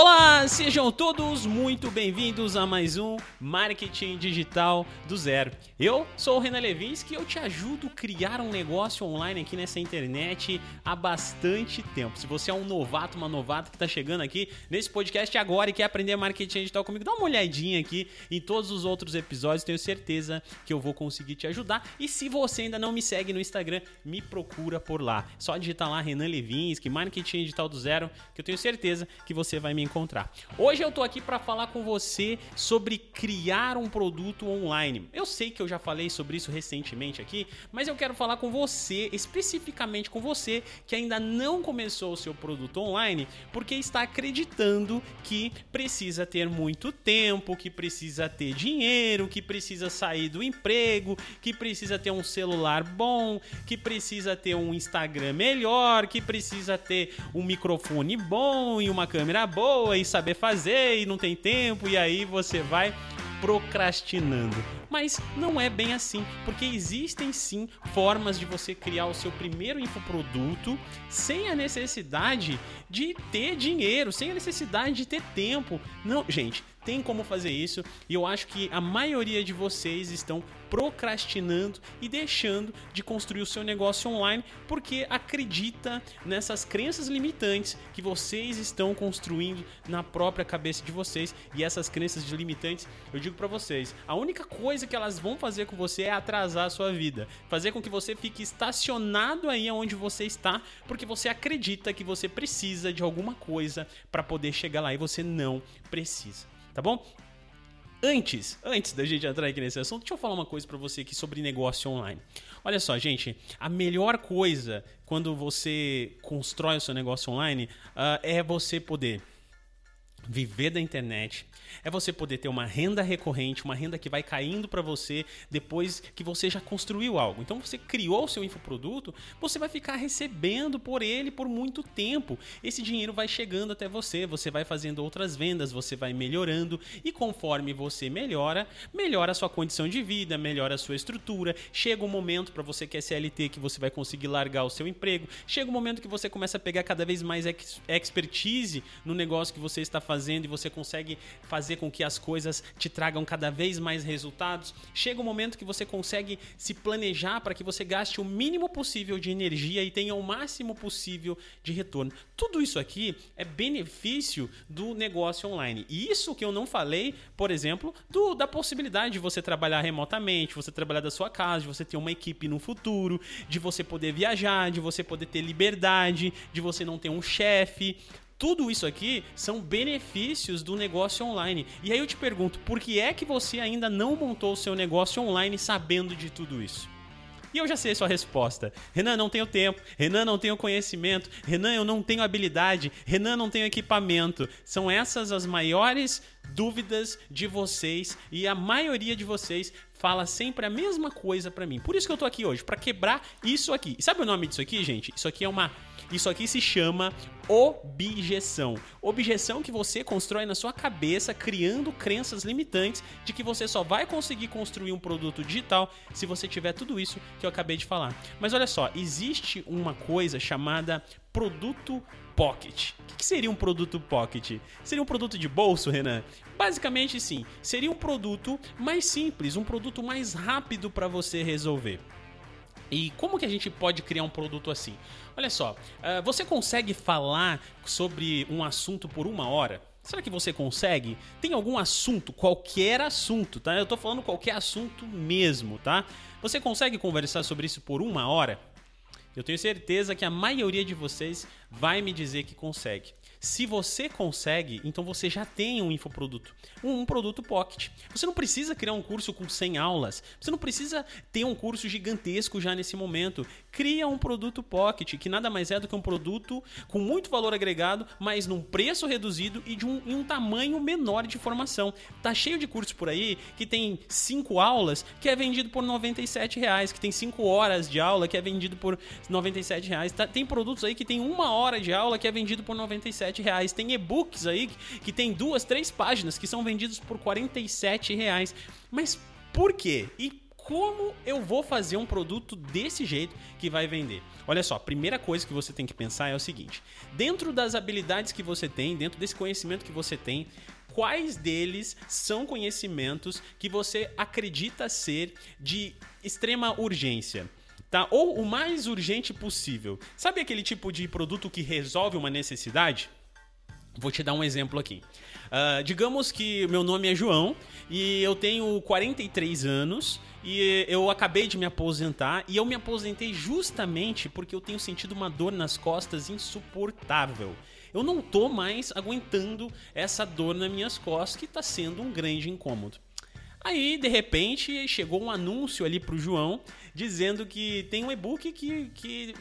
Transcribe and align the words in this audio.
Olá, 0.00 0.46
sejam 0.46 0.92
todos 0.92 1.44
muito 1.44 1.90
bem-vindos 1.90 2.56
a 2.56 2.64
mais 2.64 2.96
um 2.96 3.16
Marketing 3.40 4.16
Digital 4.16 4.86
do 5.08 5.16
Zero. 5.16 5.50
Eu 5.76 6.06
sou 6.16 6.36
o 6.36 6.38
Renan 6.38 6.60
Levinsky 6.60 7.14
e 7.14 7.16
eu 7.16 7.24
te 7.24 7.36
ajudo 7.40 7.88
a 7.88 7.90
criar 7.90 8.40
um 8.40 8.48
negócio 8.48 9.04
online 9.04 9.40
aqui 9.40 9.56
nessa 9.56 9.80
internet 9.80 10.60
há 10.84 10.94
bastante 10.94 11.82
tempo. 11.96 12.16
Se 12.16 12.28
você 12.28 12.52
é 12.52 12.54
um 12.54 12.64
novato, 12.64 13.18
uma 13.18 13.28
novata 13.28 13.70
que 13.70 13.74
está 13.74 13.88
chegando 13.88 14.20
aqui 14.20 14.48
nesse 14.70 14.88
podcast 14.88 15.36
agora 15.36 15.70
e 15.70 15.72
quer 15.72 15.82
aprender 15.82 16.14
marketing 16.14 16.60
digital 16.60 16.84
comigo, 16.84 17.04
dá 17.04 17.14
uma 17.14 17.24
olhadinha 17.24 17.80
aqui 17.80 18.08
em 18.30 18.40
todos 18.40 18.70
os 18.70 18.84
outros 18.84 19.16
episódios, 19.16 19.64
tenho 19.64 19.80
certeza 19.80 20.40
que 20.64 20.72
eu 20.72 20.78
vou 20.78 20.94
conseguir 20.94 21.34
te 21.34 21.48
ajudar. 21.48 21.82
E 21.98 22.06
se 22.06 22.28
você 22.28 22.62
ainda 22.62 22.78
não 22.78 22.92
me 22.92 23.02
segue 23.02 23.32
no 23.32 23.40
Instagram, 23.40 23.80
me 24.04 24.22
procura 24.22 24.78
por 24.78 25.02
lá. 25.02 25.26
Só 25.40 25.56
digitar 25.56 25.90
lá 25.90 26.00
Renan 26.00 26.28
Levinsky, 26.28 26.88
Marketing 26.88 27.38
Digital 27.38 27.68
do 27.68 27.80
Zero, 27.80 28.08
que 28.32 28.40
eu 28.40 28.44
tenho 28.44 28.56
certeza 28.56 29.08
que 29.26 29.34
você 29.34 29.58
vai 29.58 29.74
me 29.74 29.87
encontrar. 29.88 30.30
Hoje 30.56 30.82
eu 30.82 30.92
tô 30.92 31.02
aqui 31.02 31.20
para 31.20 31.38
falar 31.38 31.68
com 31.68 31.82
você 31.82 32.38
sobre 32.54 32.98
criar 32.98 33.76
um 33.76 33.88
produto 33.88 34.46
online. 34.46 35.08
Eu 35.12 35.26
sei 35.26 35.50
que 35.50 35.60
eu 35.60 35.66
já 35.66 35.78
falei 35.78 36.10
sobre 36.10 36.36
isso 36.36 36.52
recentemente 36.52 37.20
aqui, 37.20 37.46
mas 37.72 37.88
eu 37.88 37.96
quero 37.96 38.14
falar 38.14 38.36
com 38.36 38.50
você, 38.50 39.08
especificamente 39.12 40.10
com 40.10 40.20
você 40.20 40.62
que 40.86 40.94
ainda 40.94 41.18
não 41.18 41.62
começou 41.62 42.12
o 42.12 42.16
seu 42.16 42.34
produto 42.34 42.80
online, 42.80 43.26
porque 43.52 43.74
está 43.74 44.02
acreditando 44.02 45.02
que 45.24 45.52
precisa 45.72 46.26
ter 46.26 46.48
muito 46.48 46.92
tempo, 46.92 47.56
que 47.56 47.70
precisa 47.70 48.28
ter 48.28 48.54
dinheiro, 48.54 49.26
que 49.26 49.40
precisa 49.40 49.88
sair 49.88 50.28
do 50.28 50.42
emprego, 50.42 51.16
que 51.40 51.52
precisa 51.52 51.98
ter 51.98 52.10
um 52.10 52.22
celular 52.22 52.84
bom, 52.84 53.40
que 53.66 53.76
precisa 53.76 54.36
ter 54.36 54.54
um 54.54 54.74
Instagram 54.74 55.32
melhor, 55.32 56.06
que 56.06 56.20
precisa 56.20 56.76
ter 56.76 57.14
um 57.34 57.42
microfone 57.42 58.16
bom 58.16 58.82
e 58.82 58.90
uma 58.90 59.06
câmera 59.06 59.46
boa 59.46 59.67
e 59.94 60.04
saber 60.04 60.34
fazer 60.34 60.98
e 60.98 61.06
não 61.06 61.18
tem 61.18 61.34
tempo 61.34 61.88
e 61.88 61.96
aí 61.96 62.24
você 62.24 62.60
vai 62.60 62.94
procrastinando. 63.40 64.56
Mas 64.90 65.20
não 65.36 65.60
é 65.60 65.68
bem 65.68 65.92
assim, 65.92 66.24
porque 66.44 66.64
existem 66.64 67.32
sim 67.32 67.68
formas 67.92 68.38
de 68.38 68.46
você 68.46 68.74
criar 68.74 69.06
o 69.06 69.14
seu 69.14 69.30
primeiro 69.30 69.78
infoproduto 69.78 70.78
sem 71.08 71.48
a 71.48 71.54
necessidade 71.54 72.58
de 72.88 73.14
ter 73.30 73.54
dinheiro, 73.54 74.10
sem 74.10 74.30
a 74.30 74.34
necessidade 74.34 74.96
de 74.96 75.06
ter 75.06 75.22
tempo. 75.34 75.80
Não, 76.04 76.24
gente, 76.28 76.64
tem 76.88 77.02
como 77.02 77.22
fazer 77.22 77.50
isso 77.50 77.84
e 78.08 78.14
eu 78.14 78.24
acho 78.24 78.46
que 78.46 78.70
a 78.72 78.80
maioria 78.80 79.44
de 79.44 79.52
vocês 79.52 80.10
estão 80.10 80.42
procrastinando 80.70 81.78
e 82.00 82.08
deixando 82.08 82.72
de 82.94 83.02
construir 83.02 83.42
o 83.42 83.46
seu 83.46 83.62
negócio 83.62 84.10
online 84.10 84.42
porque 84.66 85.06
acredita 85.10 86.02
nessas 86.24 86.64
crenças 86.64 87.08
limitantes 87.08 87.76
que 87.92 88.00
vocês 88.00 88.56
estão 88.56 88.94
construindo 88.94 89.62
na 89.86 90.02
própria 90.02 90.46
cabeça 90.46 90.82
de 90.82 90.90
vocês 90.90 91.34
e 91.54 91.62
essas 91.62 91.90
crenças 91.90 92.24
limitantes, 92.24 92.88
eu 93.12 93.20
digo 93.20 93.36
para 93.36 93.46
vocês, 93.46 93.94
a 94.06 94.14
única 94.14 94.46
coisa 94.46 94.86
que 94.86 94.96
elas 94.96 95.18
vão 95.18 95.36
fazer 95.36 95.66
com 95.66 95.76
você 95.76 96.04
é 96.04 96.10
atrasar 96.10 96.64
a 96.64 96.70
sua 96.70 96.90
vida, 96.90 97.28
fazer 97.50 97.70
com 97.70 97.82
que 97.82 97.90
você 97.90 98.16
fique 98.16 98.42
estacionado 98.42 99.50
aí 99.50 99.70
onde 99.70 99.94
você 99.94 100.24
está, 100.24 100.62
porque 100.86 101.04
você 101.04 101.28
acredita 101.28 101.92
que 101.92 102.02
você 102.02 102.30
precisa 102.30 102.94
de 102.94 103.02
alguma 103.02 103.34
coisa 103.34 103.86
para 104.10 104.22
poder 104.22 104.54
chegar 104.54 104.80
lá 104.80 104.94
e 104.94 104.96
você 104.96 105.22
não 105.22 105.60
precisa 105.90 106.57
tá 106.78 106.82
bom? 106.82 107.04
Antes, 108.00 108.56
antes 108.62 108.92
da 108.92 109.04
gente 109.04 109.26
entrar 109.26 109.48
aqui 109.48 109.60
nesse 109.60 109.80
assunto, 109.80 110.02
deixa 110.02 110.14
eu 110.14 110.18
falar 110.18 110.34
uma 110.34 110.46
coisa 110.46 110.64
para 110.64 110.76
você 110.76 111.00
aqui 111.00 111.12
sobre 111.12 111.42
negócio 111.42 111.90
online. 111.90 112.20
Olha 112.64 112.78
só, 112.78 112.96
gente, 112.96 113.36
a 113.58 113.68
melhor 113.68 114.18
coisa 114.18 114.84
quando 115.04 115.34
você 115.34 116.12
constrói 116.22 116.76
o 116.76 116.80
seu 116.80 116.94
negócio 116.94 117.32
online 117.32 117.64
uh, 117.96 118.22
é 118.22 118.44
você 118.44 118.78
poder 118.78 119.20
viver 120.28 120.70
da 120.70 120.78
internet, 120.78 121.46
é 121.82 121.90
você 121.90 122.12
poder 122.12 122.38
ter 122.38 122.48
uma 122.48 122.66
renda 122.66 123.02
recorrente, 123.02 123.64
uma 123.64 123.74
renda 123.74 123.98
que 123.98 124.10
vai 124.10 124.22
caindo 124.22 124.68
para 124.68 124.82
você 124.82 125.24
depois 125.50 126.02
que 126.14 126.22
você 126.22 126.50
já 126.50 126.60
construiu 126.60 127.18
algo. 127.18 127.40
Então 127.40 127.58
você 127.58 127.78
criou 127.78 128.24
o 128.24 128.28
seu 128.28 128.44
infoproduto, 128.44 129.14
você 129.40 129.58
vai 129.58 129.68
ficar 129.68 129.96
recebendo 129.96 130.78
por 130.78 131.02
ele 131.02 131.30
por 131.30 131.48
muito 131.48 131.82
tempo. 131.82 132.38
Esse 132.62 132.82
dinheiro 132.82 133.12
vai 133.12 133.26
chegando 133.26 133.72
até 133.72 133.88
você, 133.88 134.26
você 134.26 134.50
vai 134.50 134.64
fazendo 134.64 135.02
outras 135.02 135.34
vendas, 135.34 135.72
você 135.72 135.96
vai 135.96 136.12
melhorando 136.12 136.78
e 137.02 137.10
conforme 137.10 137.72
você 137.72 138.10
melhora, 138.10 138.68
melhora 138.92 139.32
a 139.32 139.34
sua 139.34 139.48
condição 139.48 139.88
de 139.88 140.02
vida, 140.02 140.36
melhora 140.36 140.74
a 140.74 140.78
sua 140.78 140.94
estrutura. 140.94 141.56
Chega 141.72 142.04
um 142.04 142.08
momento 142.08 142.52
para 142.52 142.62
você 142.62 142.86
que 142.86 142.98
é 142.98 143.00
CLT 143.00 143.48
que 143.48 143.60
você 143.60 143.80
vai 143.80 143.90
conseguir 143.90 144.28
largar 144.28 144.64
o 144.64 144.70
seu 144.70 144.86
emprego. 144.86 145.26
Chega 145.46 145.70
um 145.70 145.72
momento 145.72 146.02
que 146.02 146.08
você 146.08 146.28
começa 146.28 146.58
a 146.58 146.60
pegar 146.60 146.82
cada 146.82 147.04
vez 147.04 147.22
mais 147.22 147.46
expertise 147.88 148.82
no 149.04 149.14
negócio 149.14 149.54
que 149.54 149.60
você 149.60 149.80
está 149.80 150.00
fazendo 150.00 150.17
e 150.26 150.48
você 150.48 150.68
consegue 150.68 151.18
fazer 151.42 151.76
com 151.76 151.90
que 151.90 152.02
as 152.02 152.18
coisas 152.18 152.64
te 152.78 152.88
tragam 152.88 153.24
cada 153.24 153.50
vez 153.50 153.78
mais 153.78 154.02
resultados. 154.02 154.74
Chega 154.92 155.20
um 155.20 155.24
momento 155.24 155.58
que 155.58 155.64
você 155.64 155.84
consegue 155.84 156.38
se 156.56 156.74
planejar 156.74 157.40
para 157.40 157.54
que 157.54 157.62
você 157.62 157.84
gaste 157.84 158.20
o 158.20 158.24
mínimo 158.24 158.68
possível 158.68 159.18
de 159.18 159.30
energia 159.30 159.84
e 159.84 159.90
tenha 159.90 160.14
o 160.14 160.22
máximo 160.22 160.74
possível 160.74 161.36
de 161.62 161.72
retorno. 161.72 162.10
Tudo 162.36 162.60
isso 162.60 162.78
aqui 162.78 163.16
é 163.36 163.44
benefício 163.44 164.50
do 164.68 164.94
negócio 164.94 165.48
online. 165.48 165.86
E 165.88 166.10
isso 166.10 166.34
que 166.34 166.44
eu 166.44 166.52
não 166.52 166.66
falei, 166.66 167.14
por 167.36 167.50
exemplo, 167.50 167.94
do, 168.08 168.34
da 168.34 168.46
possibilidade 168.46 169.12
de 169.12 169.18
você 169.18 169.42
trabalhar 169.42 169.80
remotamente, 169.80 170.54
você 170.54 170.72
trabalhar 170.72 171.00
da 171.00 171.10
sua 171.10 171.28
casa, 171.28 171.62
de 171.62 171.68
você 171.68 171.84
ter 171.84 171.96
uma 171.96 172.10
equipe 172.10 172.48
no 172.48 172.58
futuro, 172.58 173.20
de 173.48 173.58
você 173.58 173.84
poder 173.84 174.12
viajar, 174.12 174.70
de 174.70 174.80
você 174.80 175.02
poder 175.02 175.26
ter 175.26 175.40
liberdade, 175.40 176.32
de 176.52 176.60
você 176.60 176.84
não 176.84 176.98
ter 176.98 177.10
um 177.10 177.22
chefe. 177.22 177.96
Tudo 178.38 178.70
isso 178.70 178.86
aqui 178.86 179.24
são 179.34 179.60
benefícios 179.60 180.62
do 180.62 180.76
negócio 180.76 181.26
online. 181.26 181.66
E 181.82 181.92
aí 181.92 181.98
eu 181.98 182.06
te 182.06 182.16
pergunto, 182.16 182.60
por 182.60 182.78
que 182.78 183.00
é 183.00 183.12
que 183.12 183.24
você 183.24 183.58
ainda 183.58 183.90
não 183.90 184.14
montou 184.14 184.52
o 184.52 184.56
seu 184.56 184.76
negócio 184.76 185.20
online 185.20 185.58
sabendo 185.58 186.14
de 186.14 186.30
tudo 186.30 186.62
isso? 186.62 186.88
E 187.52 187.58
eu 187.58 187.66
já 187.66 187.76
sei 187.76 187.92
a 187.92 187.94
sua 187.96 188.06
resposta. 188.06 188.72
Renan, 188.92 189.16
não 189.16 189.28
tenho 189.28 189.46
tempo. 189.46 189.80
Renan, 189.96 190.24
não 190.24 190.38
tenho 190.38 190.56
conhecimento. 190.56 191.30
Renan, 191.44 191.74
eu 191.74 191.84
não 191.84 192.02
tenho 192.02 192.22
habilidade. 192.22 192.92
Renan, 193.04 193.36
não 193.36 193.50
tenho 193.50 193.66
equipamento. 193.66 194.48
São 194.64 194.88
essas 194.88 195.32
as 195.32 195.44
maiores 195.44 196.22
dúvidas 196.50 197.18
de 197.30 197.46
vocês 197.46 198.16
e 198.30 198.46
a 198.46 198.54
maioria 198.54 199.16
de 199.16 199.24
vocês 199.24 199.72
fala 199.94 200.26
sempre 200.26 200.64
a 200.64 200.70
mesma 200.70 201.10
coisa 201.10 201.50
para 201.50 201.66
mim. 201.66 201.80
Por 201.80 201.96
isso 201.96 202.06
que 202.06 202.12
eu 202.12 202.18
tô 202.18 202.24
aqui 202.24 202.44
hoje, 202.44 202.62
para 202.62 202.76
quebrar 202.76 203.26
isso 203.42 203.72
aqui. 203.72 203.96
E 203.98 204.02
sabe 204.02 204.22
o 204.22 204.26
nome 204.26 204.46
disso 204.46 204.60
aqui, 204.60 204.84
gente? 204.84 205.12
Isso 205.16 205.26
aqui 205.26 205.44
é 205.44 205.48
uma 205.48 205.72
isso 206.10 206.28
aqui 206.28 206.48
se 206.48 206.60
chama 206.60 207.12
objeção. 207.48 208.76
Objeção 209.00 209.62
que 209.62 209.72
você 209.72 210.04
constrói 210.04 210.44
na 210.46 210.54
sua 210.54 210.72
cabeça, 210.72 211.32
criando 211.32 211.92
crenças 211.92 212.44
limitantes 212.44 213.02
de 213.24 213.32
que 213.32 213.42
você 213.42 213.66
só 213.66 213.82
vai 213.82 214.06
conseguir 214.06 214.48
construir 214.48 214.92
um 214.92 214.98
produto 214.98 215.42
digital 215.42 215.92
se 216.12 216.26
você 216.26 216.46
tiver 216.46 216.72
tudo 216.72 217.00
isso 217.00 217.18
que 217.40 217.46
eu 217.46 217.50
acabei 217.50 217.76
de 217.76 217.86
falar. 217.86 218.14
Mas 218.40 218.52
olha 218.52 218.66
só, 218.66 218.90
existe 218.94 219.64
uma 219.66 219.94
coisa 219.94 220.38
chamada 220.38 221.02
produto 221.32 222.02
pocket. 222.36 222.92
O 223.12 223.16
que 223.16 223.24
seria 223.24 223.50
um 223.50 223.54
produto 223.54 223.98
pocket? 223.98 224.60
Seria 224.84 225.02
um 225.02 225.06
produto 225.06 225.36
de 225.36 225.48
bolso, 225.48 225.90
Renan? 225.90 226.22
Basicamente, 226.56 227.20
sim. 227.20 227.44
Seria 227.62 227.90
um 227.90 227.94
produto 227.94 228.58
mais 228.78 229.06
simples, 229.06 229.56
um 229.56 229.64
produto 229.64 230.02
mais 230.02 230.34
rápido 230.34 230.90
para 230.90 231.08
você 231.08 231.42
resolver. 231.42 231.98
E 232.90 233.10
como 233.16 233.38
que 233.38 233.44
a 233.44 233.48
gente 233.48 233.68
pode 233.68 234.02
criar 234.02 234.22
um 234.22 234.28
produto 234.28 234.70
assim? 234.70 234.96
Olha 235.36 235.50
só, 235.50 235.72
uh, 235.72 236.22
você 236.22 236.44
consegue 236.44 236.94
falar 236.94 237.60
sobre 237.84 238.46
um 238.50 238.64
assunto 238.64 239.08
por 239.08 239.26
uma 239.26 239.48
hora? 239.48 239.80
Será 240.02 240.22
que 240.22 240.30
você 240.30 240.52
consegue? 240.52 241.18
Tem 241.40 241.52
algum 241.52 241.76
assunto, 241.76 242.32
qualquer 242.32 243.00
assunto, 243.00 243.60
tá? 243.60 243.74
Eu 243.74 243.84
tô 243.84 243.96
falando 243.96 244.22
qualquer 244.22 244.52
assunto 244.52 245.06
mesmo, 245.06 245.78
tá? 245.78 246.04
Você 246.40 246.58
consegue 246.58 246.96
conversar 246.96 247.42
sobre 247.42 247.66
isso 247.66 247.82
por 247.82 248.00
uma 248.00 248.26
hora? 248.26 248.58
Eu 249.36 249.44
tenho 249.44 249.58
certeza 249.58 250.14
que 250.14 250.24
a 250.24 250.30
maioria 250.30 250.84
de 250.84 250.94
vocês 250.94 251.46
vai 251.70 252.00
me 252.00 252.12
dizer 252.12 252.44
que 252.44 252.54
consegue. 252.54 253.12
Se 253.40 253.66
você 253.66 254.08
consegue, 254.08 254.80
então 254.84 255.04
você 255.04 255.30
já 255.30 255.44
tem 255.44 255.80
um 255.80 255.92
infoproduto, 255.92 256.54
um, 256.82 257.00
um 257.00 257.06
produto 257.06 257.42
pocket. 257.42 257.88
Você 258.12 258.26
não 258.26 258.34
precisa 258.34 258.74
criar 258.74 258.92
um 258.92 259.02
curso 259.02 259.32
com 259.32 259.48
100 259.48 259.78
aulas, 259.78 260.22
você 260.40 260.50
não 260.50 260.58
precisa 260.58 261.06
ter 261.30 261.44
um 261.44 261.54
curso 261.54 261.88
gigantesco 261.88 262.60
já 262.60 262.74
nesse 262.74 262.96
momento. 262.96 263.46
Cria 263.70 264.08
um 264.08 264.18
produto 264.18 264.62
pocket, 264.62 265.16
que 265.16 265.28
nada 265.28 265.48
mais 265.48 265.70
é 265.70 265.78
do 265.78 265.86
que 265.86 265.94
um 265.94 266.00
produto 266.00 266.62
com 266.88 266.98
muito 266.98 267.30
valor 267.30 267.54
agregado, 267.54 268.06
mas 268.18 268.46
num 268.46 268.60
preço 268.60 269.06
reduzido 269.06 269.62
e 269.64 269.76
de 269.76 269.86
um, 269.86 270.02
em 270.04 270.14
um 270.14 270.24
tamanho 270.24 270.80
menor 270.80 271.26
de 271.26 271.38
formação. 271.38 271.94
Tá 272.20 272.34
cheio 272.34 272.58
de 272.58 272.66
cursos 272.66 272.92
por 272.92 273.08
aí 273.08 273.38
que 273.56 273.66
tem 273.66 274.00
5 274.08 274.58
aulas 274.58 275.04
que 275.20 275.28
é 275.28 275.36
vendido 275.36 275.68
por 275.68 275.82
97 275.82 276.58
reais, 276.58 276.90
que 276.90 277.00
tem 277.00 277.12
5 277.12 277.44
horas 277.44 277.88
de 277.88 278.00
aula 278.00 278.26
que 278.26 278.36
é 278.36 278.40
vendido 278.40 278.76
por 278.76 278.98
97 279.28 279.88
reais. 279.88 280.10
Tá, 280.10 280.26
tem 280.26 280.44
produtos 280.44 280.82
aí 280.82 280.94
que 280.94 281.04
tem 281.04 281.20
uma 281.20 281.52
hora 281.52 281.80
de 281.80 281.92
aula 281.92 282.18
que 282.18 282.26
é 282.26 282.32
vendido 282.32 282.64
por 282.64 282.74
97 282.74 283.27
reais. 283.36 283.72
Tem 283.72 283.92
e-books 283.92 284.46
aí 284.46 284.68
que 285.02 285.12
tem 285.12 285.32
duas, 285.32 285.64
três 285.64 285.90
páginas 285.90 286.38
que 286.38 286.46
são 286.46 286.64
vendidos 286.64 286.98
por 286.98 287.18
47 287.18 288.14
reais. 288.14 288.54
Mas 288.90 289.18
por 289.52 289.72
quê? 289.72 290.08
E 290.18 290.42
como 290.68 291.14
eu 291.24 291.42
vou 291.42 291.62
fazer 291.62 291.96
um 291.96 292.04
produto 292.04 292.54
desse 292.54 293.06
jeito 293.06 293.34
que 293.58 293.70
vai 293.70 293.86
vender? 293.86 294.22
Olha 294.46 294.62
só, 294.62 294.74
a 294.74 294.80
primeira 294.80 295.18
coisa 295.18 295.46
que 295.46 295.52
você 295.52 295.72
tem 295.72 295.86
que 295.86 295.94
pensar 295.94 296.28
é 296.28 296.34
o 296.34 296.38
seguinte: 296.38 296.82
dentro 297.14 297.54
das 297.54 297.74
habilidades 297.74 298.32
que 298.32 298.42
você 298.42 298.68
tem, 298.68 298.94
dentro 298.94 299.18
desse 299.18 299.34
conhecimento 299.34 299.82
que 299.82 299.90
você 299.90 300.14
tem, 300.14 300.46
quais 300.92 301.36
deles 301.36 301.96
são 302.06 302.44
conhecimentos 302.44 303.42
que 303.58 303.66
você 303.66 304.10
acredita 304.14 304.90
ser 304.90 305.32
de 305.58 305.94
extrema 306.22 306.78
urgência? 306.78 307.48
Tá? 307.90 308.06
Ou 308.10 308.38
o 308.38 308.44
mais 308.44 308.86
urgente 308.86 309.32
possível. 309.32 309.98
Sabe 310.18 310.42
aquele 310.42 310.62
tipo 310.62 310.92
de 310.92 311.08
produto 311.08 311.48
que 311.48 311.62
resolve 311.62 312.18
uma 312.18 312.28
necessidade? 312.28 313.08
Vou 313.98 314.12
te 314.12 314.22
dar 314.22 314.32
um 314.32 314.44
exemplo 314.44 314.78
aqui. 314.78 315.02
Uh, 315.46 315.82
digamos 315.82 316.30
que 316.30 316.68
meu 316.68 316.84
nome 316.84 317.10
é 317.10 317.14
João 317.14 317.56
e 317.90 318.22
eu 318.22 318.36
tenho 318.36 318.80
43 318.82 319.64
anos 319.64 320.20
e 320.44 320.86
eu 320.88 321.10
acabei 321.10 321.48
de 321.48 321.58
me 321.58 321.66
aposentar 321.66 322.44
e 322.46 322.56
eu 322.56 322.64
me 322.64 322.76
aposentei 322.76 323.34
justamente 323.34 324.28
porque 324.28 324.54
eu 324.54 324.60
tenho 324.60 324.78
sentido 324.78 325.12
uma 325.12 325.28
dor 325.28 325.50
nas 325.50 325.76
costas 325.76 326.30
insuportável. 326.30 327.56
Eu 327.92 328.04
não 328.04 328.22
tô 328.22 328.48
mais 328.48 328.92
aguentando 328.94 329.68
essa 329.92 330.24
dor 330.24 330.54
nas 330.54 330.70
minhas 330.70 330.96
costas 330.96 331.36
que 331.36 331.46
está 331.46 331.62
sendo 331.62 332.00
um 332.00 332.12
grande 332.12 332.48
incômodo. 332.48 332.98
Aí, 333.60 333.98
de 333.98 334.06
repente, 334.06 334.86
chegou 334.86 335.20
um 335.20 335.30
anúncio 335.30 335.84
ali 335.84 335.98
pro 335.98 336.16
João 336.16 336.60
dizendo 336.94 337.44
que 337.44 337.88
tem 337.90 338.04
um 338.04 338.12
e-book 338.12 338.52
que, 338.52 338.90
que 338.94 339.34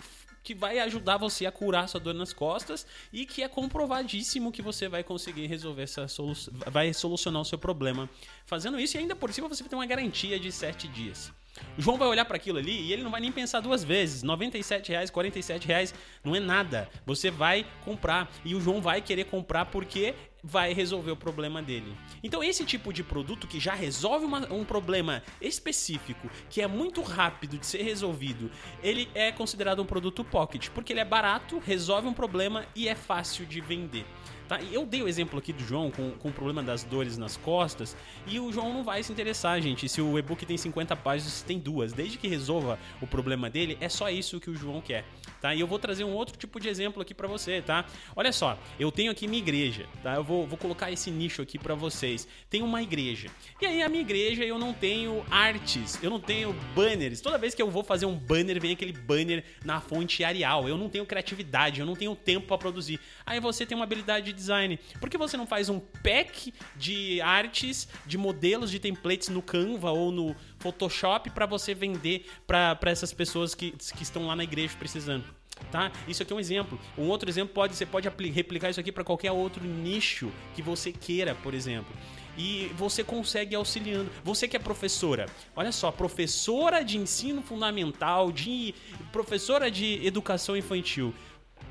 que 0.47 0.55
vai 0.55 0.79
ajudar 0.79 1.17
você 1.17 1.45
a 1.45 1.51
curar 1.51 1.89
sua 1.89 1.99
dor 1.99 2.13
nas 2.13 2.31
costas 2.31 2.87
e 3.11 3.25
que 3.25 3.43
é 3.43 3.49
comprovadíssimo 3.49 4.49
que 4.49 4.61
você 4.61 4.87
vai 4.87 5.03
conseguir 5.03 5.45
resolver 5.45 5.83
essa 5.83 6.07
solução, 6.07 6.53
vai 6.71 6.93
solucionar 6.93 7.41
o 7.41 7.45
seu 7.45 7.57
problema 7.57 8.09
fazendo 8.45 8.79
isso 8.79 8.95
e 8.95 8.99
ainda 8.99 9.13
por 9.13 9.33
cima 9.33 9.49
você 9.49 9.61
vai 9.61 9.69
ter 9.69 9.75
uma 9.75 9.85
garantia 9.85 10.39
de 10.39 10.49
7 10.49 10.87
dias. 10.87 11.33
O 11.77 11.81
João 11.81 11.97
vai 11.97 12.07
olhar 12.07 12.23
para 12.23 12.37
aquilo 12.37 12.59
ali 12.59 12.79
e 12.83 12.93
ele 12.93 13.03
não 13.03 13.11
vai 13.11 13.19
nem 13.19 13.29
pensar 13.29 13.59
duas 13.59 13.83
vezes. 13.83 14.23
97 14.23 14.87
reais, 14.89 15.09
47 15.09 15.67
reais 15.67 15.93
não 16.23 16.33
é 16.33 16.39
nada. 16.39 16.89
Você 17.05 17.29
vai 17.29 17.67
comprar 17.83 18.31
e 18.45 18.55
o 18.55 18.61
João 18.61 18.79
vai 18.79 19.01
querer 19.01 19.25
comprar 19.25 19.65
porque 19.65 20.15
vai 20.47 20.73
resolver 20.73 21.11
o 21.11 21.15
problema 21.15 21.61
dele. 21.61 21.93
Então, 22.23 22.41
esse 22.41 22.63
tipo 22.63 22.93
de 22.93 23.03
produto 23.03 23.47
que 23.47 23.59
já 23.59 23.73
resolve 23.73 24.25
uma, 24.25 24.51
um 24.51 24.63
problema 24.63 25.21
específico, 25.41 26.29
que 26.49 26.61
é 26.61 26.67
muito 26.67 27.01
rápido 27.01 27.57
de 27.57 27.65
ser 27.65 27.83
resolvido, 27.83 28.49
ele 28.81 29.09
é 29.13 29.29
considerado 29.29 29.81
um 29.81 29.85
produto 29.85 30.23
pocket, 30.23 30.69
porque 30.69 30.93
ele 30.93 31.01
é 31.01 31.05
barato, 31.05 31.59
resolve 31.59 32.07
um 32.07 32.13
problema 32.13 32.65
e 32.73 32.87
é 32.87 32.95
fácil 32.95 33.45
de 33.45 33.59
vender. 33.59 34.05
Tá? 34.47 34.61
Eu 34.61 34.85
dei 34.85 35.01
o 35.01 35.07
exemplo 35.07 35.37
aqui 35.37 35.51
do 35.51 35.63
João 35.63 35.91
com, 35.91 36.11
com 36.11 36.29
o 36.29 36.31
problema 36.31 36.63
das 36.63 36.83
dores 36.83 37.17
nas 37.17 37.35
costas 37.35 37.97
e 38.25 38.39
o 38.39 38.51
João 38.51 38.73
não 38.73 38.83
vai 38.83 39.03
se 39.03 39.11
interessar, 39.11 39.61
gente. 39.61 39.89
Se 39.89 40.01
o 40.01 40.17
e-book 40.17 40.45
tem 40.45 40.57
50 40.57 40.95
páginas, 40.95 41.41
tem 41.41 41.59
duas. 41.59 41.91
Desde 41.91 42.17
que 42.17 42.27
resolva 42.27 42.79
o 43.01 43.07
problema 43.07 43.49
dele, 43.49 43.77
é 43.81 43.89
só 43.89 44.09
isso 44.09 44.39
que 44.39 44.49
o 44.49 44.55
João 44.55 44.79
quer. 44.81 45.03
Tá? 45.41 45.53
E 45.53 45.59
eu 45.59 45.67
vou 45.67 45.77
trazer 45.77 46.03
um 46.03 46.13
outro 46.13 46.37
tipo 46.37 46.59
de 46.59 46.69
exemplo 46.69 47.01
aqui 47.01 47.13
para 47.13 47.27
você, 47.27 47.61
tá? 47.61 47.85
Olha 48.15 48.31
só, 48.31 48.57
eu 48.79 48.91
tenho 48.91 49.11
aqui 49.11 49.27
minha 49.27 49.41
igreja, 49.41 49.85
tá? 50.01 50.15
Eu 50.15 50.23
vou, 50.23 50.47
vou 50.47 50.57
colocar 50.57 50.91
esse 50.91 51.11
nicho 51.11 51.41
aqui 51.41 51.59
para 51.59 51.75
vocês. 51.75 52.27
Tem 52.49 52.61
uma 52.61 52.81
igreja. 52.81 53.29
E 53.61 53.65
aí 53.65 53.83
a 53.83 53.89
minha 53.89 54.01
igreja 54.01 54.43
eu 54.43 54.57
não 54.57 54.73
tenho 54.73 55.25
artes, 55.29 56.01
eu 56.01 56.09
não 56.09 56.19
tenho 56.19 56.53
banners. 56.73 57.21
Toda 57.21 57.37
vez 57.37 57.53
que 57.53 57.61
eu 57.61 57.69
vou 57.69 57.83
fazer 57.83 58.05
um 58.05 58.15
banner, 58.15 58.59
vem 58.59 58.71
aquele 58.71 58.93
banner 58.93 59.43
na 59.63 59.79
fonte 59.81 60.23
Arial. 60.23 60.67
Eu 60.67 60.77
não 60.77 60.89
tenho 60.89 61.05
criatividade, 61.05 61.79
eu 61.79 61.85
não 61.85 61.95
tenho 61.95 62.15
tempo 62.15 62.47
para 62.47 62.57
produzir. 62.57 62.99
Aí 63.25 63.39
você 63.39 63.65
tem 63.65 63.75
uma 63.75 63.83
habilidade 63.83 64.33
design. 64.37 64.79
Por 64.99 65.09
que 65.09 65.17
você 65.17 65.35
não 65.35 65.45
faz 65.45 65.69
um 65.69 65.79
pack 65.79 66.53
de 66.75 67.19
artes, 67.21 67.87
de 68.05 68.17
modelos, 68.17 68.71
de 68.71 68.79
templates 68.79 69.29
no 69.29 69.41
Canva 69.41 69.91
ou 69.91 70.11
no 70.11 70.35
Photoshop 70.59 71.29
para 71.31 71.45
você 71.45 71.73
vender 71.73 72.25
para 72.45 72.77
essas 72.85 73.11
pessoas 73.11 73.53
que, 73.53 73.71
que 73.71 74.03
estão 74.03 74.27
lá 74.27 74.35
na 74.35 74.43
igreja 74.43 74.75
precisando? 74.77 75.25
Tá? 75.71 75.91
Isso 76.07 76.21
aqui 76.21 76.31
é 76.31 76.35
um 76.35 76.39
exemplo. 76.39 76.79
Um 76.97 77.07
outro 77.07 77.29
exemplo 77.29 77.53
pode 77.53 77.75
você 77.75 77.85
pode 77.85 78.07
replicar 78.29 78.69
isso 78.69 78.79
aqui 78.79 78.91
para 78.91 79.03
qualquer 79.03 79.31
outro 79.31 79.63
nicho 79.65 80.31
que 80.55 80.61
você 80.61 80.91
queira, 80.91 81.35
por 81.35 81.53
exemplo 81.53 81.93
e 82.37 82.71
você 82.75 83.03
consegue 83.03 83.55
auxiliando. 83.55 84.11
Você 84.23 84.47
que 84.47 84.55
é 84.55 84.59
professora, 84.59 85.25
olha 85.55 85.71
só, 85.71 85.91
professora 85.91 86.83
de 86.83 86.97
ensino 86.97 87.41
fundamental, 87.41 88.31
de 88.31 88.75
professora 89.11 89.71
de 89.71 90.05
educação 90.05 90.55
infantil 90.55 91.13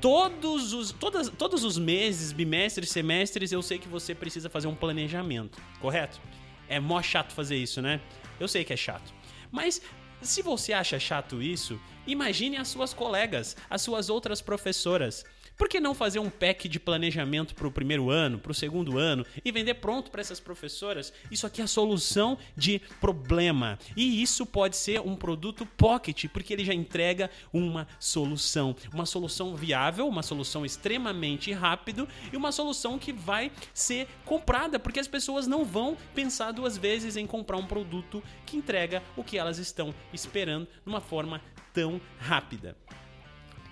todos 0.01 0.73
os, 0.73 0.91
todas, 0.91 1.29
todos 1.29 1.63
os 1.63 1.77
meses, 1.77 2.31
bimestres, 2.31 2.89
semestres, 2.89 3.51
eu 3.51 3.61
sei 3.61 3.79
que 3.79 3.87
você 3.87 4.13
precisa 4.13 4.49
fazer 4.49 4.67
um 4.67 4.75
planejamento, 4.75 5.61
correto? 5.79 6.19
É 6.69 6.79
mó 6.79 7.01
chato 7.01 7.33
fazer 7.33 7.57
isso, 7.57 7.81
né? 7.81 7.99
Eu 8.39 8.47
sei 8.47 8.63
que 8.63 8.73
é 8.73 8.77
chato. 8.77 9.13
Mas 9.51 9.81
se 10.21 10.41
você 10.41 10.73
acha 10.73 10.99
chato 10.99 11.41
isso, 11.41 11.79
imagine 12.05 12.57
as 12.57 12.67
suas 12.67 12.93
colegas, 12.93 13.55
as 13.69 13.81
suas 13.81 14.09
outras 14.09 14.41
professoras. 14.41 15.23
Por 15.57 15.67
que 15.67 15.79
não 15.79 15.95
fazer 15.95 16.19
um 16.19 16.29
pack 16.29 16.69
de 16.69 16.79
planejamento 16.79 17.55
para 17.55 17.67
o 17.67 17.71
primeiro 17.71 18.11
ano, 18.11 18.37
para 18.37 18.51
o 18.51 18.55
segundo 18.55 18.99
ano 18.99 19.25
e 19.43 19.51
vender 19.51 19.73
pronto 19.73 20.11
para 20.11 20.21
essas 20.21 20.39
professoras? 20.39 21.11
Isso 21.31 21.47
aqui 21.47 21.61
é 21.61 21.63
a 21.63 21.67
solução 21.67 22.37
de 22.55 22.79
problema. 23.01 23.79
E 23.95 24.21
isso 24.21 24.45
pode 24.45 24.77
ser 24.77 25.01
um 25.01 25.15
produto 25.15 25.65
pocket, 25.65 26.27
porque 26.27 26.53
ele 26.53 26.63
já 26.63 26.75
entrega 26.75 27.31
uma 27.51 27.87
solução. 27.99 28.75
Uma 28.93 29.07
solução 29.07 29.55
viável, 29.55 30.07
uma 30.07 30.21
solução 30.21 30.63
extremamente 30.63 31.51
rápido 31.51 32.07
e 32.31 32.37
uma 32.37 32.51
solução 32.51 32.99
que 32.99 33.11
vai 33.11 33.51
ser 33.73 34.07
comprada, 34.25 34.77
porque 34.77 34.99
as 34.99 35.07
pessoas 35.07 35.47
não 35.47 35.65
vão 35.65 35.97
pensar 36.13 36.51
duas 36.51 36.77
vezes 36.77 37.17
em 37.17 37.25
comprar 37.25 37.57
um 37.57 37.65
produto 37.65 38.23
que 38.45 38.57
entrega 38.57 39.01
o 39.15 39.23
que 39.23 39.39
elas 39.39 39.57
estão 39.57 39.91
esperando 40.13 40.67
de 40.67 40.87
uma 40.87 41.01
forma 41.01 41.41
tão 41.73 41.99
rápida. 42.19 42.77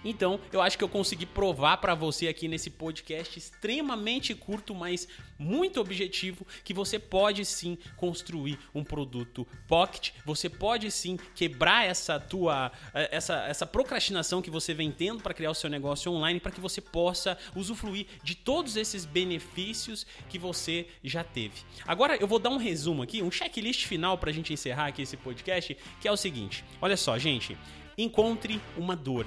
Então, 0.05 0.39
eu 0.53 0.61
acho 0.61 0.77
que 0.77 0.83
eu 0.83 0.87
consegui 0.87 1.25
provar 1.25 1.77
para 1.77 1.95
você 1.95 2.27
aqui 2.27 2.47
nesse 2.47 2.69
podcast 2.69 3.39
extremamente 3.39 4.35
curto, 4.35 4.75
mas 4.75 5.07
muito 5.37 5.81
objetivo, 5.81 6.45
que 6.63 6.73
você 6.73 6.99
pode 6.99 7.43
sim 7.43 7.75
construir 7.97 8.59
um 8.73 8.83
produto 8.83 9.47
pocket, 9.67 10.11
você 10.23 10.47
pode 10.47 10.91
sim 10.91 11.17
quebrar 11.33 11.85
essa 11.85 12.19
tua 12.19 12.71
eh, 12.93 13.09
essa, 13.11 13.43
essa 13.47 13.65
procrastinação 13.65 14.41
que 14.41 14.51
você 14.51 14.73
vem 14.73 14.91
tendo 14.91 15.23
para 15.23 15.33
criar 15.33 15.51
o 15.51 15.55
seu 15.55 15.69
negócio 15.69 16.11
online, 16.11 16.39
para 16.39 16.51
que 16.51 16.61
você 16.61 16.79
possa 16.79 17.37
usufruir 17.55 18.05
de 18.23 18.35
todos 18.35 18.77
esses 18.77 19.05
benefícios 19.05 20.05
que 20.29 20.37
você 20.37 20.87
já 21.03 21.23
teve. 21.23 21.63
Agora 21.87 22.15
eu 22.15 22.27
vou 22.27 22.37
dar 22.37 22.51
um 22.51 22.57
resumo 22.57 23.01
aqui, 23.01 23.23
um 23.23 23.31
checklist 23.31 23.85
final 23.85 24.17
para 24.17 24.29
a 24.29 24.33
gente 24.33 24.53
encerrar 24.53 24.87
aqui 24.87 25.01
esse 25.01 25.17
podcast, 25.17 25.75
que 25.99 26.07
é 26.07 26.11
o 26.11 26.17
seguinte: 26.17 26.63
olha 26.79 26.95
só, 26.95 27.17
gente, 27.17 27.57
encontre 27.97 28.61
uma 28.77 28.95
dor 28.95 29.25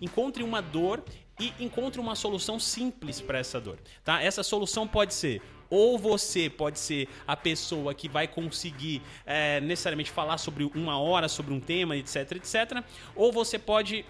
encontre 0.00 0.42
uma 0.42 0.60
dor 0.60 1.02
e 1.38 1.52
encontre 1.60 2.00
uma 2.00 2.14
solução 2.14 2.58
simples 2.58 3.20
para 3.20 3.38
essa 3.38 3.60
dor, 3.60 3.78
tá? 4.04 4.22
Essa 4.22 4.42
solução 4.42 4.86
pode 4.86 5.14
ser 5.14 5.42
ou 5.68 5.98
você 5.98 6.48
pode 6.48 6.78
ser 6.78 7.08
a 7.26 7.36
pessoa 7.36 7.92
que 7.92 8.08
vai 8.08 8.28
conseguir 8.28 9.02
é, 9.24 9.60
necessariamente 9.60 10.10
falar 10.10 10.38
sobre 10.38 10.64
uma 10.74 10.98
hora 10.98 11.28
sobre 11.28 11.52
um 11.52 11.60
tema, 11.60 11.96
etc, 11.96 12.32
etc, 12.32 12.84
ou 13.14 13.32
você 13.32 13.58
pode 13.58 14.04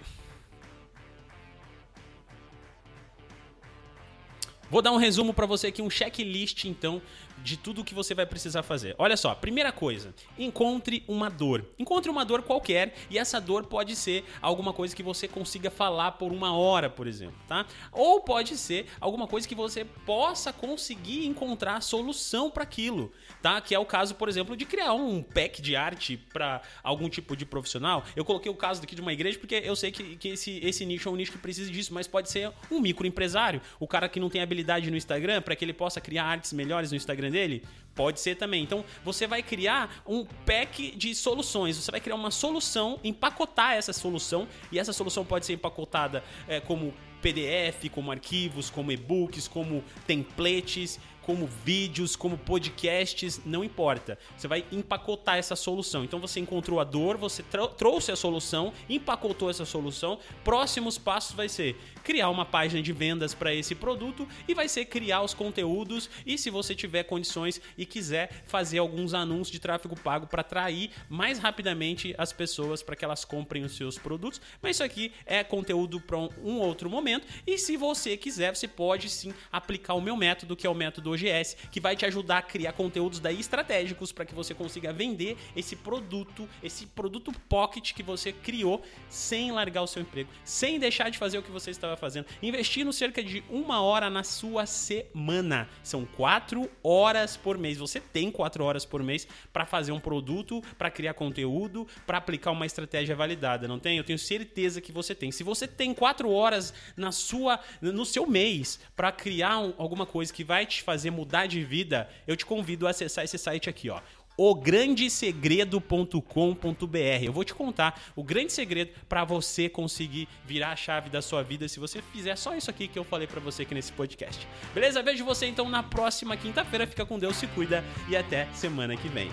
Vou 4.68 4.82
dar 4.82 4.90
um 4.90 4.96
resumo 4.96 5.32
para 5.32 5.46
você 5.46 5.68
aqui, 5.68 5.80
um 5.80 5.88
checklist 5.88 6.64
então 6.64 7.00
de 7.46 7.56
tudo 7.56 7.84
que 7.84 7.94
você 7.94 8.14
vai 8.14 8.26
precisar 8.26 8.62
fazer. 8.62 8.94
Olha 8.98 9.16
só, 9.16 9.34
primeira 9.34 9.70
coisa, 9.70 10.14
encontre 10.38 11.04
uma 11.06 11.30
dor. 11.30 11.64
Encontre 11.78 12.10
uma 12.10 12.24
dor 12.24 12.42
qualquer 12.42 12.94
e 13.08 13.18
essa 13.18 13.40
dor 13.40 13.66
pode 13.66 13.94
ser 13.94 14.24
alguma 14.42 14.72
coisa 14.72 14.94
que 14.94 15.02
você 15.02 15.28
consiga 15.28 15.70
falar 15.70 16.12
por 16.12 16.32
uma 16.32 16.56
hora, 16.56 16.90
por 16.90 17.06
exemplo, 17.06 17.36
tá? 17.46 17.66
Ou 17.92 18.20
pode 18.20 18.56
ser 18.56 18.86
alguma 19.00 19.28
coisa 19.28 19.46
que 19.46 19.54
você 19.54 19.84
possa 19.84 20.52
conseguir 20.52 21.26
encontrar 21.26 21.80
solução 21.82 22.50
para 22.50 22.64
aquilo, 22.64 23.12
tá? 23.40 23.60
Que 23.60 23.74
é 23.74 23.78
o 23.78 23.86
caso, 23.86 24.16
por 24.16 24.28
exemplo, 24.28 24.56
de 24.56 24.64
criar 24.64 24.94
um 24.94 25.22
pack 25.22 25.62
de 25.62 25.76
arte 25.76 26.16
para 26.16 26.60
algum 26.82 27.08
tipo 27.08 27.36
de 27.36 27.46
profissional. 27.46 28.04
Eu 28.16 28.24
coloquei 28.24 28.50
o 28.50 28.56
caso 28.56 28.82
aqui 28.82 28.94
de 28.96 29.00
uma 29.00 29.12
igreja 29.12 29.38
porque 29.38 29.62
eu 29.64 29.76
sei 29.76 29.92
que, 29.92 30.16
que 30.16 30.30
esse, 30.30 30.58
esse 30.64 30.84
nicho 30.84 31.08
é 31.08 31.12
um 31.12 31.16
nicho 31.16 31.30
que 31.30 31.38
precisa 31.38 31.70
disso, 31.70 31.94
mas 31.94 32.08
pode 32.08 32.28
ser 32.28 32.50
um 32.70 32.80
microempresário, 32.80 33.60
o 33.78 33.86
cara 33.86 34.08
que 34.08 34.18
não 34.18 34.28
tem 34.28 34.42
habilidade 34.42 34.90
no 34.90 34.96
Instagram 34.96 35.40
para 35.42 35.54
que 35.54 35.64
ele 35.64 35.72
possa 35.72 36.00
criar 36.00 36.24
artes 36.24 36.52
melhores 36.52 36.90
no 36.90 36.96
Instagram 36.96 37.06
Instagram 37.06 37.30
dele? 37.36 37.62
Pode 37.94 38.20
ser 38.20 38.36
também. 38.36 38.62
Então, 38.62 38.84
você 39.04 39.26
vai 39.26 39.42
criar 39.42 40.02
um 40.06 40.24
pack 40.24 40.94
de 40.96 41.14
soluções. 41.14 41.76
Você 41.76 41.90
vai 41.90 42.00
criar 42.00 42.14
uma 42.14 42.30
solução, 42.30 42.98
empacotar 43.04 43.72
essa 43.72 43.92
solução, 43.92 44.48
e 44.72 44.78
essa 44.78 44.92
solução 44.92 45.24
pode 45.24 45.46
ser 45.46 45.54
empacotada 45.54 46.22
é, 46.48 46.60
como 46.60 46.94
PDF, 47.22 47.90
como 47.90 48.10
arquivos, 48.10 48.70
como 48.70 48.92
e-books, 48.92 49.48
como 49.48 49.82
templates, 50.06 51.00
como 51.26 51.48
vídeos, 51.64 52.14
como 52.14 52.38
podcasts, 52.38 53.40
não 53.44 53.64
importa. 53.64 54.16
Você 54.36 54.46
vai 54.46 54.64
empacotar 54.70 55.36
essa 55.36 55.56
solução. 55.56 56.04
Então 56.04 56.20
você 56.20 56.38
encontrou 56.38 56.78
a 56.78 56.84
dor, 56.84 57.16
você 57.16 57.42
trouxe 57.76 58.12
a 58.12 58.16
solução, 58.16 58.72
empacotou 58.88 59.50
essa 59.50 59.64
solução. 59.64 60.20
Próximos 60.44 60.96
passos 60.96 61.34
vai 61.34 61.48
ser 61.48 61.76
criar 62.04 62.30
uma 62.30 62.44
página 62.44 62.80
de 62.80 62.92
vendas 62.92 63.34
para 63.34 63.52
esse 63.52 63.74
produto 63.74 64.28
e 64.46 64.54
vai 64.54 64.68
ser 64.68 64.84
criar 64.84 65.22
os 65.22 65.34
conteúdos 65.34 66.08
e 66.24 66.38
se 66.38 66.48
você 66.48 66.76
tiver 66.76 67.02
condições 67.02 67.60
e 67.76 67.84
quiser 67.84 68.44
fazer 68.46 68.78
alguns 68.78 69.12
anúncios 69.12 69.50
de 69.50 69.58
tráfego 69.58 69.98
pago 69.98 70.28
para 70.28 70.42
atrair 70.42 70.92
mais 71.08 71.40
rapidamente 71.40 72.14
as 72.16 72.32
pessoas 72.32 72.84
para 72.84 72.94
que 72.94 73.04
elas 73.04 73.24
comprem 73.24 73.64
os 73.64 73.74
seus 73.74 73.98
produtos. 73.98 74.40
Mas 74.62 74.76
isso 74.76 74.84
aqui 74.84 75.12
é 75.26 75.42
conteúdo 75.42 76.00
para 76.00 76.16
um 76.16 76.60
outro 76.60 76.88
momento 76.88 77.26
e 77.44 77.58
se 77.58 77.76
você 77.76 78.16
quiser, 78.16 78.54
você 78.54 78.68
pode 78.68 79.10
sim 79.10 79.34
aplicar 79.50 79.94
o 79.94 80.00
meu 80.00 80.16
método, 80.16 80.54
que 80.54 80.68
é 80.68 80.70
o 80.70 80.74
método 80.74 81.15
OGS, 81.16 81.56
que 81.70 81.80
vai 81.80 81.96
te 81.96 82.04
ajudar 82.06 82.38
a 82.38 82.42
criar 82.42 82.72
conteúdos 82.72 83.18
daí 83.18 83.40
estratégicos 83.40 84.12
para 84.12 84.24
que 84.24 84.34
você 84.34 84.54
consiga 84.54 84.92
vender 84.92 85.36
esse 85.56 85.74
produto, 85.74 86.48
esse 86.62 86.86
produto 86.86 87.32
pocket 87.48 87.92
que 87.92 88.02
você 88.02 88.32
criou 88.32 88.82
sem 89.08 89.50
largar 89.50 89.82
o 89.82 89.86
seu 89.86 90.02
emprego, 90.02 90.30
sem 90.44 90.78
deixar 90.78 91.10
de 91.10 91.18
fazer 91.18 91.38
o 91.38 91.42
que 91.42 91.50
você 91.50 91.70
estava 91.70 91.96
fazendo. 91.96 92.26
Investindo 92.42 92.92
cerca 92.92 93.22
de 93.22 93.42
uma 93.50 93.80
hora 93.80 94.10
na 94.10 94.22
sua 94.22 94.66
semana. 94.66 95.68
São 95.82 96.04
quatro 96.04 96.70
horas 96.82 97.36
por 97.36 97.58
mês. 97.58 97.78
Você 97.78 98.00
tem 98.00 98.30
quatro 98.30 98.64
horas 98.64 98.84
por 98.84 99.02
mês 99.02 99.26
para 99.52 99.64
fazer 99.64 99.92
um 99.92 100.00
produto, 100.00 100.62
para 100.76 100.90
criar 100.90 101.14
conteúdo, 101.14 101.86
para 102.06 102.18
aplicar 102.18 102.50
uma 102.50 102.66
estratégia 102.66 103.16
validada, 103.16 103.66
não 103.66 103.78
tem? 103.78 103.96
Eu 103.96 104.04
tenho 104.04 104.18
certeza 104.18 104.80
que 104.80 104.92
você 104.92 105.14
tem. 105.14 105.32
Se 105.32 105.42
você 105.42 105.66
tem 105.66 105.94
quatro 105.94 106.30
horas 106.30 106.74
na 106.96 107.12
sua, 107.12 107.58
no 107.80 108.04
seu 108.04 108.26
mês 108.26 108.78
para 108.94 109.10
criar 109.12 109.58
um, 109.58 109.74
alguma 109.78 110.06
coisa 110.06 110.32
que 110.32 110.44
vai 110.44 110.66
te 110.66 110.82
fazer 111.06 111.10
mudar 111.10 111.46
de 111.46 111.62
vida, 111.62 112.08
eu 112.26 112.36
te 112.36 112.44
convido 112.44 112.86
a 112.86 112.90
acessar 112.90 113.24
esse 113.24 113.38
site 113.38 113.70
aqui, 113.70 113.88
ó 113.90 114.00
ograndesegredo.com.br. 114.38 117.22
Eu 117.22 117.32
vou 117.32 117.42
te 117.42 117.54
contar 117.54 117.98
o 118.14 118.22
grande 118.22 118.52
segredo 118.52 118.90
para 119.08 119.24
você 119.24 119.66
conseguir 119.66 120.28
virar 120.44 120.72
a 120.72 120.76
chave 120.76 121.08
da 121.08 121.22
sua 121.22 121.42
vida 121.42 121.66
se 121.68 121.80
você 121.80 122.02
fizer 122.02 122.36
só 122.36 122.54
isso 122.54 122.68
aqui 122.68 122.86
que 122.86 122.98
eu 122.98 123.04
falei 123.04 123.26
para 123.26 123.40
você 123.40 123.62
aqui 123.62 123.72
nesse 123.72 123.92
podcast. 123.92 124.46
Beleza? 124.74 125.02
Vejo 125.02 125.24
você 125.24 125.46
então 125.46 125.70
na 125.70 125.82
próxima 125.82 126.36
quinta-feira. 126.36 126.86
Fica 126.86 127.06
com 127.06 127.18
Deus, 127.18 127.36
se 127.36 127.46
cuida 127.46 127.82
e 128.10 128.16
até 128.16 128.46
semana 128.52 128.94
que 128.94 129.08
vem. 129.08 129.30